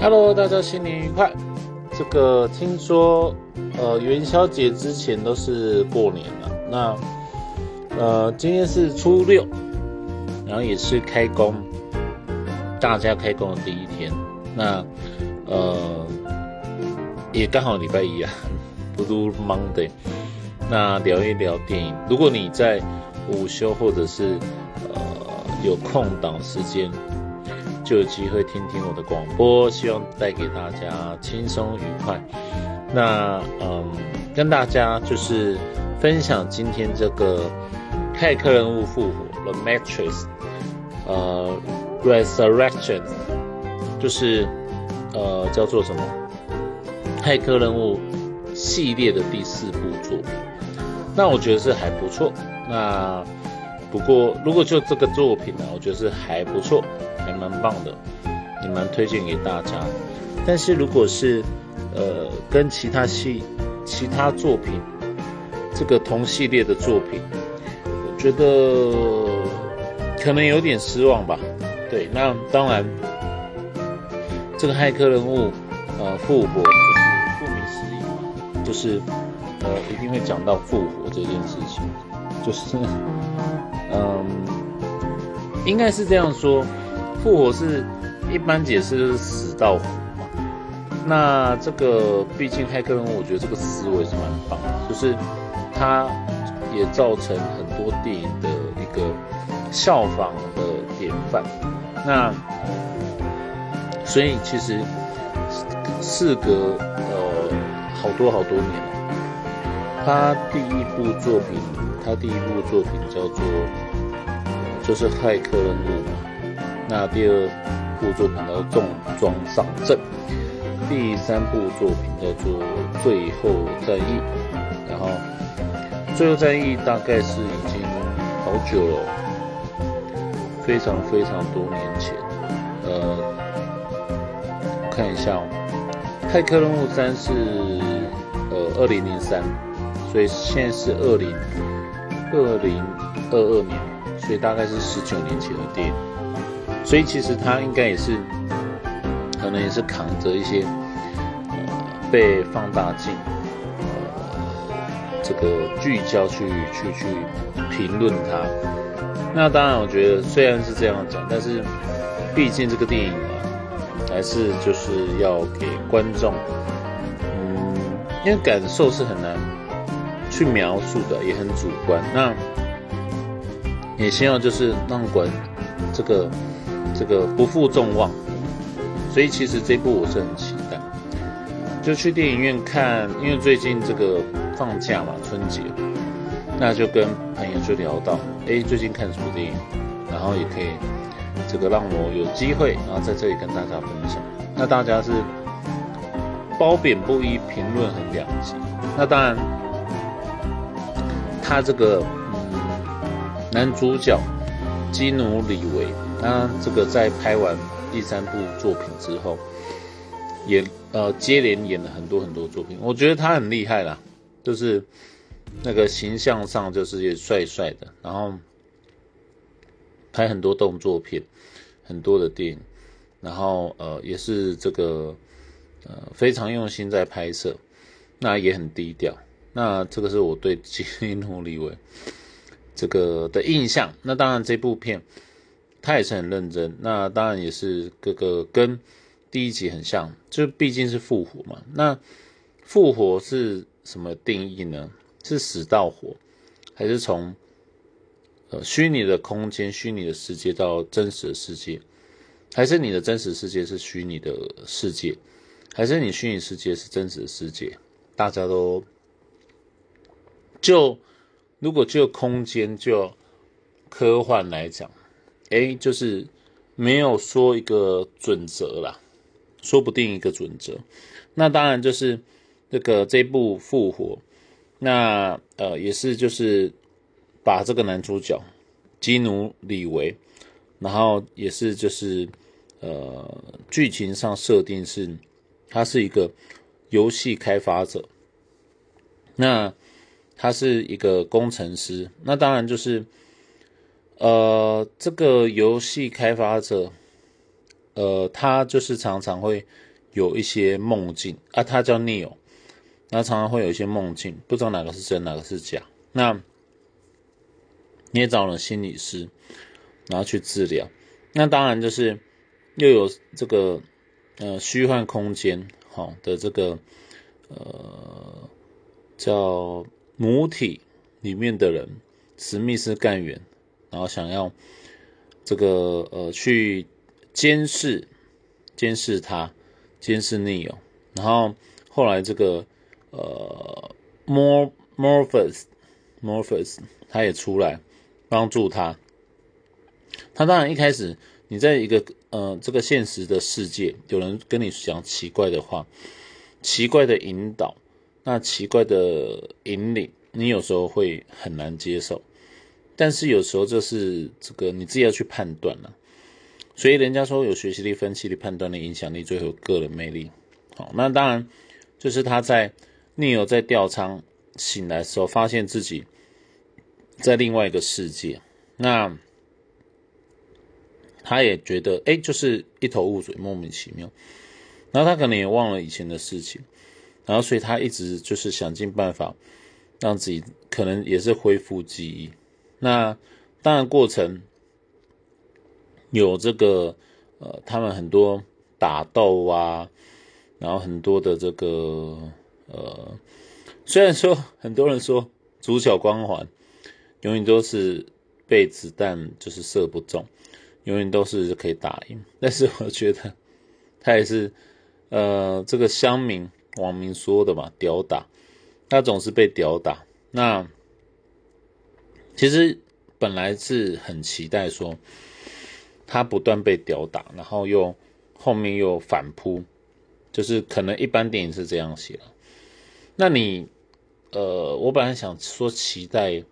[0.00, 1.28] Hello，大家新年愉快！
[1.90, 3.34] 这个听说，
[3.76, 6.50] 呃，元宵节之前都是过年了。
[6.70, 6.96] 那，
[7.98, 9.44] 呃，今天是初六，
[10.46, 11.52] 然后也是开工，
[12.80, 14.12] 大家开工的第一天。
[14.54, 14.84] 那，
[15.46, 16.06] 呃，
[17.32, 18.30] 也刚好礼拜一啊，
[18.96, 19.90] Blue Monday。
[20.70, 21.92] 那聊一聊电影。
[22.08, 22.80] 如果你在
[23.32, 24.38] 午休或者是
[24.94, 25.00] 呃
[25.64, 26.88] 有空档时间。
[27.88, 32.22] 就有机会听听我的广播，希望带给大家轻松愉快。
[32.92, 33.82] 那嗯，
[34.34, 35.56] 跟大家就是
[35.98, 37.50] 分享今天这个
[38.14, 40.26] 骇客任务复活 The Matrix，
[41.06, 41.56] 呃
[42.04, 43.00] ，Resurrection，
[43.98, 44.46] 就是
[45.14, 46.02] 呃叫做什么
[47.22, 47.98] 骇客任务
[48.54, 50.26] 系列的第四部作品。
[51.16, 52.30] 那我觉得是还不错。
[52.68, 53.24] 那
[53.90, 56.82] 不过如果就这个作品呢，我觉得是还不错。
[57.18, 57.92] 还蛮棒的，
[58.62, 59.84] 也蛮推荐给大家。
[60.46, 61.42] 但是如果是
[61.94, 63.42] 呃跟其他系
[63.84, 64.80] 其他作品
[65.74, 67.20] 这个同系列的作品，
[67.84, 71.38] 我觉得可能有点失望吧。
[71.90, 72.82] 对，那当然
[74.56, 75.52] 这个骇客人物
[75.98, 77.04] 呃复活就是
[77.40, 79.02] 顾名思义嘛，就是
[79.60, 81.82] 呃一定会讲到复活这件事情，
[82.42, 82.78] 就是
[83.92, 84.24] 嗯
[85.64, 86.64] 应该是这样说。
[87.22, 87.84] 复活是
[88.32, 89.80] 一般解释就是死到活
[90.16, 90.24] 嘛，
[91.04, 95.16] 那这个毕竟骇客任务，我觉得这个思维是蛮棒的，就是
[95.74, 96.06] 它
[96.72, 98.48] 也造成很多电影的
[98.80, 99.10] 一个
[99.72, 100.62] 效仿的
[100.96, 101.42] 典范。
[102.06, 102.32] 那
[104.04, 104.78] 所以其实
[106.00, 107.50] 事隔呃
[108.00, 108.97] 好多好多年了，
[110.04, 111.60] 他第一部作品，
[112.04, 113.44] 他第一部作品叫做
[114.82, 116.10] 就是骇客任务嘛。
[116.88, 117.48] 那第二
[118.00, 118.84] 部作品叫《重
[119.18, 119.98] 装上阵》，
[120.88, 122.62] 第三部作品叫做
[123.02, 124.20] 《最后战役》，
[124.88, 125.10] 然后
[126.16, 127.82] 《最后战役》大概是已经
[128.44, 128.96] 好久了，
[130.62, 132.14] 非常非常多年前。
[132.86, 133.18] 呃，
[134.90, 135.42] 看一下，《哦
[136.32, 137.32] 骇客任务三》是
[138.50, 139.42] 呃二零零三，
[140.12, 141.34] 所以现在是二零
[142.32, 142.82] 二零
[143.30, 143.78] 二二年，
[144.18, 145.94] 所以大概是十九年前的电影。
[146.84, 148.16] 所以其实他应该也是，
[149.40, 150.62] 可能也是扛着一些
[151.50, 151.56] 呃
[152.10, 153.12] 被放大镜
[153.78, 153.84] 呃
[155.22, 157.06] 这个聚焦去去去
[157.70, 158.40] 评论它。
[159.34, 161.62] 那当然，我觉得虽然是这样讲，但是
[162.34, 163.28] 毕竟这个电影嘛，
[164.08, 166.32] 还是就是要给观众，
[167.22, 167.76] 嗯，
[168.24, 169.36] 因为感受是很难
[170.38, 172.00] 去描述的，也很主观。
[172.14, 172.32] 那
[173.96, 175.28] 也希望就是让观
[175.92, 176.30] 这个。
[176.94, 178.10] 这个不负众望，
[179.12, 180.80] 所以其实这部我是很期待，
[181.80, 184.20] 就去电影院看，因为最近这个
[184.56, 185.60] 放假嘛，春节，
[186.58, 187.06] 那就跟
[187.36, 188.18] 朋友就聊到，
[188.48, 189.52] 哎，最近看什么电影，
[190.10, 190.70] 然后也可以
[191.46, 194.20] 这个让我有机会，然后在这里跟大家分享。
[194.56, 195.12] 那大家是
[196.58, 198.54] 褒贬不一，评论很两极。
[198.96, 199.36] 那当然，
[201.48, 202.04] 他这个
[202.52, 204.20] 嗯男主角
[204.92, 205.86] 基努里维。
[206.20, 207.56] 他这个在拍完
[207.92, 209.38] 第三部作品之后，
[210.48, 213.96] 也呃接连演了很多很多作品，我觉得他很厉害啦，
[214.42, 214.84] 就是
[215.62, 218.34] 那个形象上就是也帅帅的，然后
[220.12, 221.22] 拍很多动作片，
[221.84, 222.58] 很多的电影，
[223.20, 225.14] 然后呃也是这个
[225.86, 227.56] 呃非常用心在拍摄，
[228.18, 229.16] 那也很低调，
[229.58, 230.84] 那这个是我对基
[231.16, 231.76] 努里维
[232.76, 233.92] 这个的印象。
[234.02, 235.02] 那当然这部片。
[235.80, 238.78] 他也是很认真，那当然也是各个跟
[239.30, 241.62] 第一集很像，就毕竟是复活嘛。
[241.72, 241.98] 那
[242.62, 244.90] 复活是什么定义呢？
[245.22, 246.16] 是死到活，
[246.74, 247.34] 还是从
[248.50, 251.80] 呃虚拟的空间、虚拟的世界到真实的世界，
[252.52, 254.34] 还是你的真实世界是虚拟的
[254.66, 255.16] 世界，
[255.72, 257.78] 还是你虚拟世界是真实的世界？
[258.16, 258.82] 大家都
[260.60, 260.98] 就
[261.58, 263.12] 如果就空间就
[263.88, 264.90] 科幻来讲。
[265.50, 266.26] 哎，就是
[266.74, 269.00] 没有说一个准则啦，
[269.62, 270.78] 说不定一个准则。
[271.32, 272.20] 那当然就是
[272.70, 274.18] 这个这部复活，
[274.78, 276.70] 那呃也是就是
[277.42, 278.38] 把这个男主角
[279.00, 280.14] 基努里维，
[280.80, 282.28] 然后也是就是
[282.80, 285.16] 呃剧情上设定是
[285.70, 286.30] 他是一个
[286.90, 288.06] 游戏开发者，
[289.34, 289.72] 那
[290.38, 293.04] 他是一个工程师，那当然就是。
[294.20, 296.90] 呃，这个游戏开发者，
[297.94, 299.64] 呃，他就是常常会
[300.12, 302.32] 有一些梦境啊，他叫 Neil，
[303.10, 305.84] 那常常会有一些梦境，不知道哪个是真，哪个是假。
[306.10, 306.32] 那
[308.10, 309.28] 你也找了心理师，
[310.08, 310.88] 然后去治疗。
[311.32, 312.18] 那当然就是
[312.74, 313.80] 又有这个
[314.38, 316.76] 呃虚幻空间好的这个
[317.46, 318.50] 呃
[319.16, 319.86] 叫
[320.18, 320.82] 母体
[321.22, 321.88] 里面的人，
[322.36, 323.40] 史密斯干员，
[323.90, 324.52] 然后想要
[325.46, 326.86] 这个呃去
[327.32, 328.06] 监视
[328.76, 329.54] 监视他，
[329.98, 330.74] 监视 Neo
[331.14, 331.54] 然后
[331.88, 332.66] 后来这个
[333.12, 333.94] 呃
[334.26, 335.62] Mor Morphus
[336.22, 337.80] Morphus 他也出来。
[338.30, 338.98] 帮助他，
[340.34, 341.16] 他当然一开始
[341.48, 345.86] 你在一个呃这个现实的世界，有人跟你讲奇怪的话，
[346.60, 347.74] 奇怪的引导，
[348.28, 352.20] 那奇怪的引领，你有时候会很难接受，
[352.94, 355.96] 但是有时候就是这个你自己要去判断了，
[356.76, 360.30] 所以人家说有学习力、分析力、判断力、影响力，最后个人魅力。
[360.76, 361.48] 好，那当然
[361.98, 362.74] 就是他在
[363.14, 364.22] 逆友在吊舱
[364.56, 366.04] 醒来的时候，发现自己。
[367.16, 368.42] 在另外一个世界，
[368.76, 369.18] 那
[371.24, 374.12] 他也觉得哎，就是一头雾水，莫名其妙。
[374.92, 376.62] 然后他可能也忘了以前的事情，
[377.28, 379.32] 然后所以他一直就是想尽办法
[380.00, 382.30] 让自己可能也是恢复记忆。
[382.80, 383.16] 那
[383.62, 384.42] 当然过程
[386.10, 386.96] 有这个
[387.38, 388.42] 呃，他们很多
[388.78, 389.88] 打斗啊，
[390.58, 392.18] 然后很多的这个
[392.66, 393.16] 呃，
[393.84, 396.48] 虽然说很多人说主角光环。
[397.22, 398.06] 永远都是
[398.46, 400.24] 被子弹就是射不中，
[400.84, 402.24] 永远都是可以打赢。
[402.38, 403.34] 但是我觉得
[404.00, 404.52] 他也是，
[405.08, 408.26] 呃，这个乡民网民说的嘛，屌打，
[408.88, 410.04] 他总是被屌打。
[410.30, 410.68] 那
[412.36, 412.78] 其实
[413.18, 414.96] 本来是很期待说
[416.06, 417.94] 他不断被屌打，然后又
[418.38, 419.64] 后面又反扑，
[420.32, 422.20] 就是可能一般电影是这样写。
[423.16, 423.66] 那你，
[424.32, 426.44] 呃，我本来想说期待。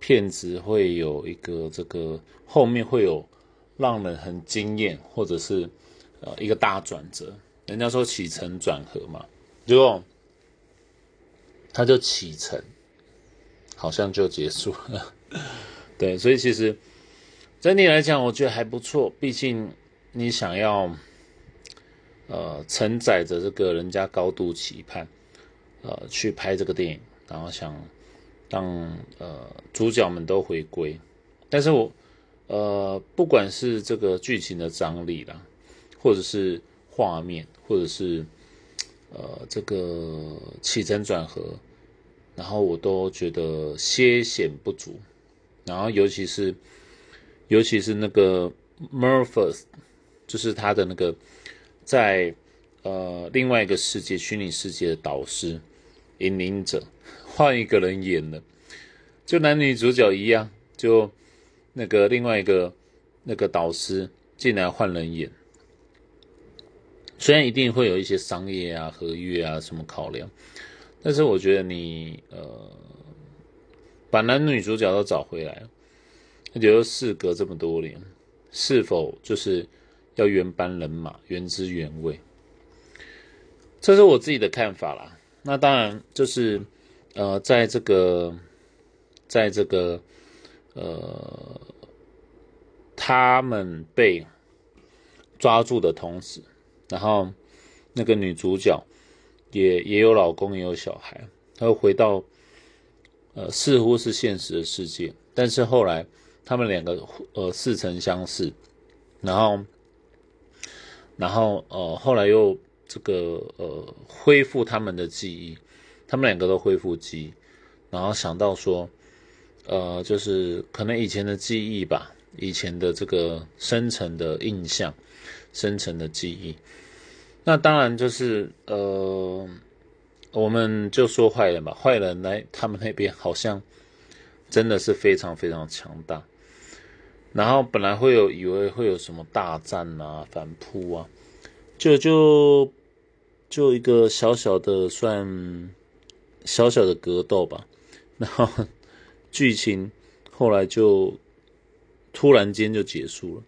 [0.00, 3.28] 骗子会有一个这个后面会有
[3.76, 5.68] 让人很惊艳，或者是
[6.20, 7.34] 呃一个大转折。
[7.68, 9.24] 人家说起承转合嘛，
[9.64, 10.02] 结果
[11.72, 12.60] 他就启程，
[13.76, 15.14] 好像就结束了。
[15.96, 16.76] 对，所以其实
[17.60, 19.12] 整体来讲，我觉得还不错。
[19.20, 19.70] 毕竟
[20.10, 20.92] 你想要
[22.26, 25.06] 呃承载着这个人家高度期盼，
[25.82, 27.80] 呃去拍这个电影，然后想。
[28.50, 28.64] 让
[29.18, 30.98] 呃主角们都回归，
[31.50, 31.92] 但是我
[32.46, 35.44] 呃不管是这个剧情的张力啦，
[35.98, 36.58] 或者是
[36.98, 38.26] 画面，或者是
[39.12, 41.54] 呃这个起承转合，
[42.34, 44.98] 然后我都觉得些显不足，
[45.64, 46.52] 然后尤其是
[47.46, 48.50] 尤其是那个
[48.92, 49.62] Murphys，
[50.26, 51.14] 就是他的那个
[51.84, 52.34] 在
[52.82, 55.60] 呃另外一个世界虚拟世界的导师
[56.18, 56.82] 引领者。
[57.24, 58.42] 换一个人演了，
[59.24, 61.08] 就男女主角一样，就
[61.74, 62.74] 那个另外一个
[63.22, 65.30] 那个导师进来换人演。
[67.18, 70.30] 虽然一定会有一些商业啊、合约啊什么考量，
[71.02, 72.70] 但是我觉得你呃
[74.10, 75.62] 把男女主角都找回来，
[76.54, 78.00] 而且又事隔这么多年，
[78.52, 79.66] 是否就是
[80.14, 82.18] 要原班人马、原汁原味？
[83.80, 85.18] 这是我自己的看法啦。
[85.42, 86.62] 那当然就是。
[87.14, 88.32] 呃，在这个，
[89.26, 90.00] 在这个，
[90.74, 91.60] 呃，
[92.94, 94.24] 他们被
[95.36, 96.40] 抓住的同时，
[96.88, 97.32] 然后
[97.92, 98.82] 那个女主角
[99.52, 102.22] 也也有老公，也有小孩，她又回到
[103.34, 106.06] 呃似乎是现实的世界，但是后来
[106.44, 108.52] 他们两个呃似曾相识，
[109.20, 109.64] 然后，
[111.16, 115.56] 然后呃后来又这个呃恢复他们的记忆。
[116.10, 117.34] 他们两个都恢复记忆，
[117.90, 118.88] 然后想到说，
[119.66, 124.94] 呃，就是可能以前的记忆吧，以前的这个深层的印象、
[125.58, 126.54] 深层的记忆。
[127.44, 129.48] 那当然就是呃，
[130.30, 133.60] 我们就说坏人吧，坏人来他们那边好像
[134.48, 136.22] 真的是非常非常强大。
[137.32, 141.08] 然后本来会有以为会有什么大战啊、反扑啊，
[141.76, 142.72] 就就
[143.50, 145.70] 就一个小小的算。
[146.44, 147.66] 小小的格斗吧，
[148.16, 148.48] 然后
[149.30, 149.90] 剧情
[150.30, 151.12] 后来就
[152.14, 153.42] 突然间就结束了，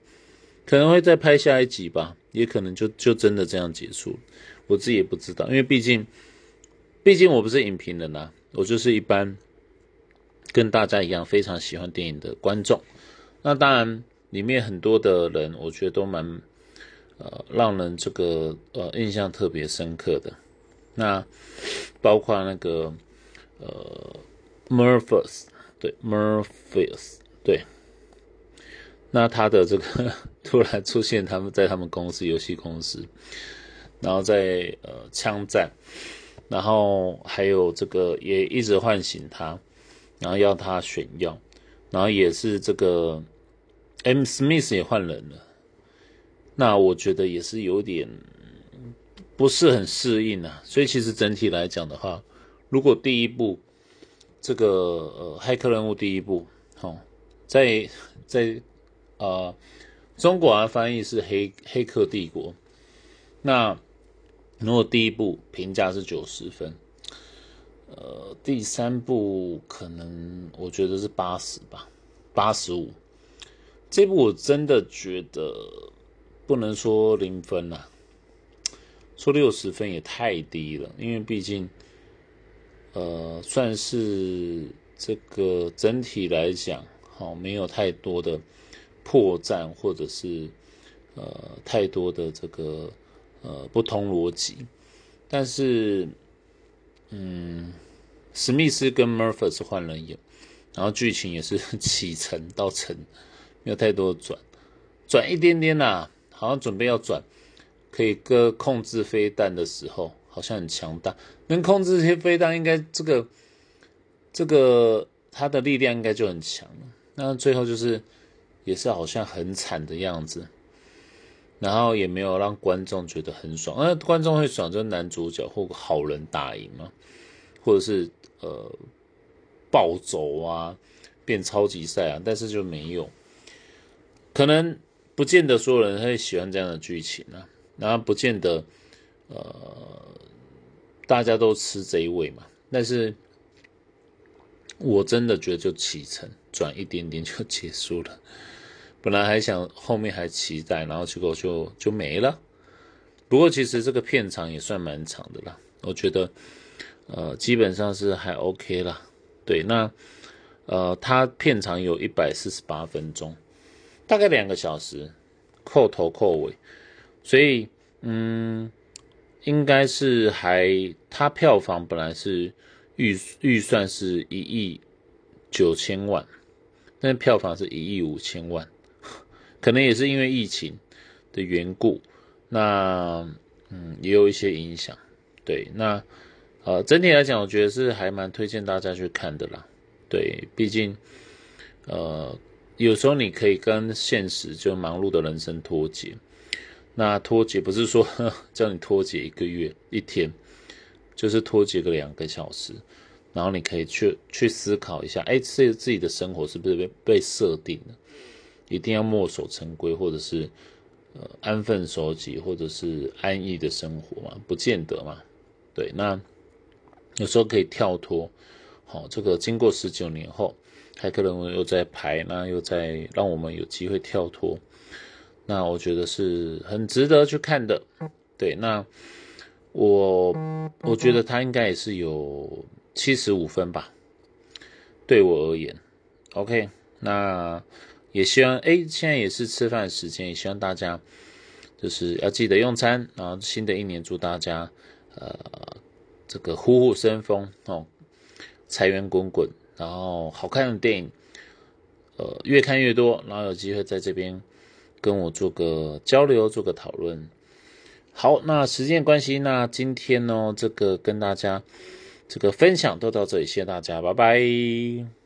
[0.71, 4.17] 可能会再拍下一集吧，也可能就就真的这样结束，
[4.69, 6.07] 我自己也不知道，因为毕竟
[7.03, 9.37] 毕竟我不是影评人呐，我就是一般
[10.53, 12.81] 跟大家一样非常喜欢电影的观众。
[13.43, 16.41] 那当然里面很多的人，我觉得都蛮
[17.19, 20.33] 呃让人这个呃印象特别深刻的。
[20.95, 21.27] 那
[22.00, 22.95] 包括那个
[23.59, 24.21] 呃
[24.69, 25.47] Murphys，
[25.81, 27.65] 对 Murphys，对。
[29.12, 30.12] 那他的这个
[30.45, 33.05] 突然出现，他们在他们公司游戏公司，
[33.99, 35.69] 然后在呃枪战，
[36.49, 39.59] 然后还有这个也一直唤醒他，
[40.21, 41.37] 然后要他选药，
[41.90, 43.21] 然后也是这个
[44.05, 45.45] M Smith 也换人了，
[46.55, 48.09] 那我觉得也是有点
[49.37, 50.62] 不是很适应啊。
[50.64, 52.23] 所以其实整体来讲的话，
[52.69, 53.59] 如果第一部
[54.40, 56.97] 这个呃骇客任务第一部，好
[57.49, 57.90] 在
[58.25, 58.62] 在。
[59.21, 59.55] 呃，
[60.17, 62.53] 中国翻译是《黑黑客帝国》。
[63.43, 63.79] 那
[64.59, 66.75] 如果第一部评价是九十分，
[67.95, 71.87] 呃，第三部可能我觉得是八十吧，
[72.33, 72.91] 八十五。
[73.91, 75.93] 这部我真的觉得
[76.47, 77.85] 不能说零分呐，
[79.19, 81.69] 说六十分也太低了，因为毕竟，
[82.95, 88.41] 呃，算是这个整体来讲，好没有太多的。
[89.02, 90.49] 破绽，或者是
[91.14, 92.90] 呃太多的这个
[93.42, 94.59] 呃不同逻辑，
[95.28, 96.09] 但是
[97.11, 97.73] 嗯，
[98.33, 100.16] 史密斯跟 Murphy 是换人演，
[100.75, 102.97] 然后剧情也是起承到沉，
[103.62, 104.38] 没有太多转，
[105.09, 107.23] 转一点点啦，好像准备要转，
[107.90, 111.16] 可以跟控制飞弹的时候，好像很强大，
[111.49, 113.26] 能控制这些飞弹，应该这个
[114.33, 118.02] 这个他的力量应该就很强了，那最后就是。
[118.64, 120.47] 也是好像很惨的样子，
[121.59, 123.76] 然后也没有让观众觉得很爽。
[123.79, 126.93] 那观众会爽，就是男主角或好人打赢嘛，
[127.62, 128.71] 或者是呃
[129.71, 130.76] 暴走啊，
[131.25, 133.11] 变超级赛啊，但是就没有，
[134.33, 134.79] 可能
[135.14, 138.64] 不见得所有人会喜欢这样的剧情啊，然后不见得
[139.29, 140.07] 呃
[141.07, 143.14] 大家都吃这一味嘛，但是
[144.79, 148.19] 我真的觉得就启程转一点点就结束了。
[149.02, 152.38] 本来还想后面还期待，然后结果就就没了。
[153.28, 156.30] 不过其实这个片长也算蛮长的啦，我觉得，
[157.07, 159.00] 呃，基本上是还 OK 啦。
[159.47, 159.90] 对，那
[160.66, 163.35] 呃，它片长有一百四十八分钟，
[164.07, 165.11] 大概两个小时，
[165.64, 166.52] 扣头扣尾，
[167.23, 167.69] 所以
[168.02, 168.71] 嗯，
[169.45, 172.52] 应该是还它票房本来是
[172.97, 174.80] 预预算是一亿
[175.50, 176.26] 九千万，
[177.00, 178.69] 但票房是一亿五千万。
[179.61, 180.79] 可能也是因为疫情
[181.33, 182.00] 的缘故，
[182.49, 183.29] 那
[183.69, 184.97] 嗯也有一些影响。
[185.45, 186.02] 对，那
[186.64, 189.67] 呃整体来讲，我觉得是还蛮推荐大家去看的啦。
[190.09, 190.97] 对，毕竟
[191.87, 192.38] 呃
[192.76, 196.17] 有时候你可以跟现实就忙碌的人生脱节。
[196.95, 198.07] 那脱节不是说
[198.52, 200.31] 叫你脱节一个月一天，
[201.14, 202.75] 就是脱节个两个小时，
[203.33, 207.95] 然后你可以去去思考一下，哎，自自己的生活是不是被被设定了？
[208.71, 210.49] 一定要墨守成规，或者是
[211.15, 214.41] 呃安分守己，或者是安逸的生活嘛？
[214.47, 215.21] 不见得嘛。
[215.75, 216.19] 对，那
[217.17, 218.31] 有时候可以跳脱。
[218.87, 220.55] 好，这个经过十九年后，
[220.97, 224.57] 还可能又在排，那又在让我们有机会跳脱。
[225.47, 227.83] 那我觉得是很值得去看的。
[228.39, 228.87] 对，那
[229.73, 230.33] 我
[230.83, 233.93] 我觉得他应该也是有七十五分吧。
[235.09, 235.77] 对我而言
[236.35, 236.69] ，OK，
[237.00, 237.61] 那。
[238.12, 241.00] 也希望哎，现在也是吃饭时间，也希望大家
[241.81, 243.09] 就是要记得用餐。
[243.14, 244.71] 然后新的一年祝大家
[245.14, 245.38] 呃
[246.26, 247.87] 这个虎虎生风哦，
[248.69, 251.11] 财源滚滚，然后好看的电影
[252.17, 254.43] 呃越看越多，然后有机会在这边
[255.00, 257.29] 跟我做个交流，做个讨论。
[258.12, 261.62] 好，那时间关系，那今天呢这个跟大家
[262.29, 265.20] 这个分享都到这里，谢谢大家，拜拜。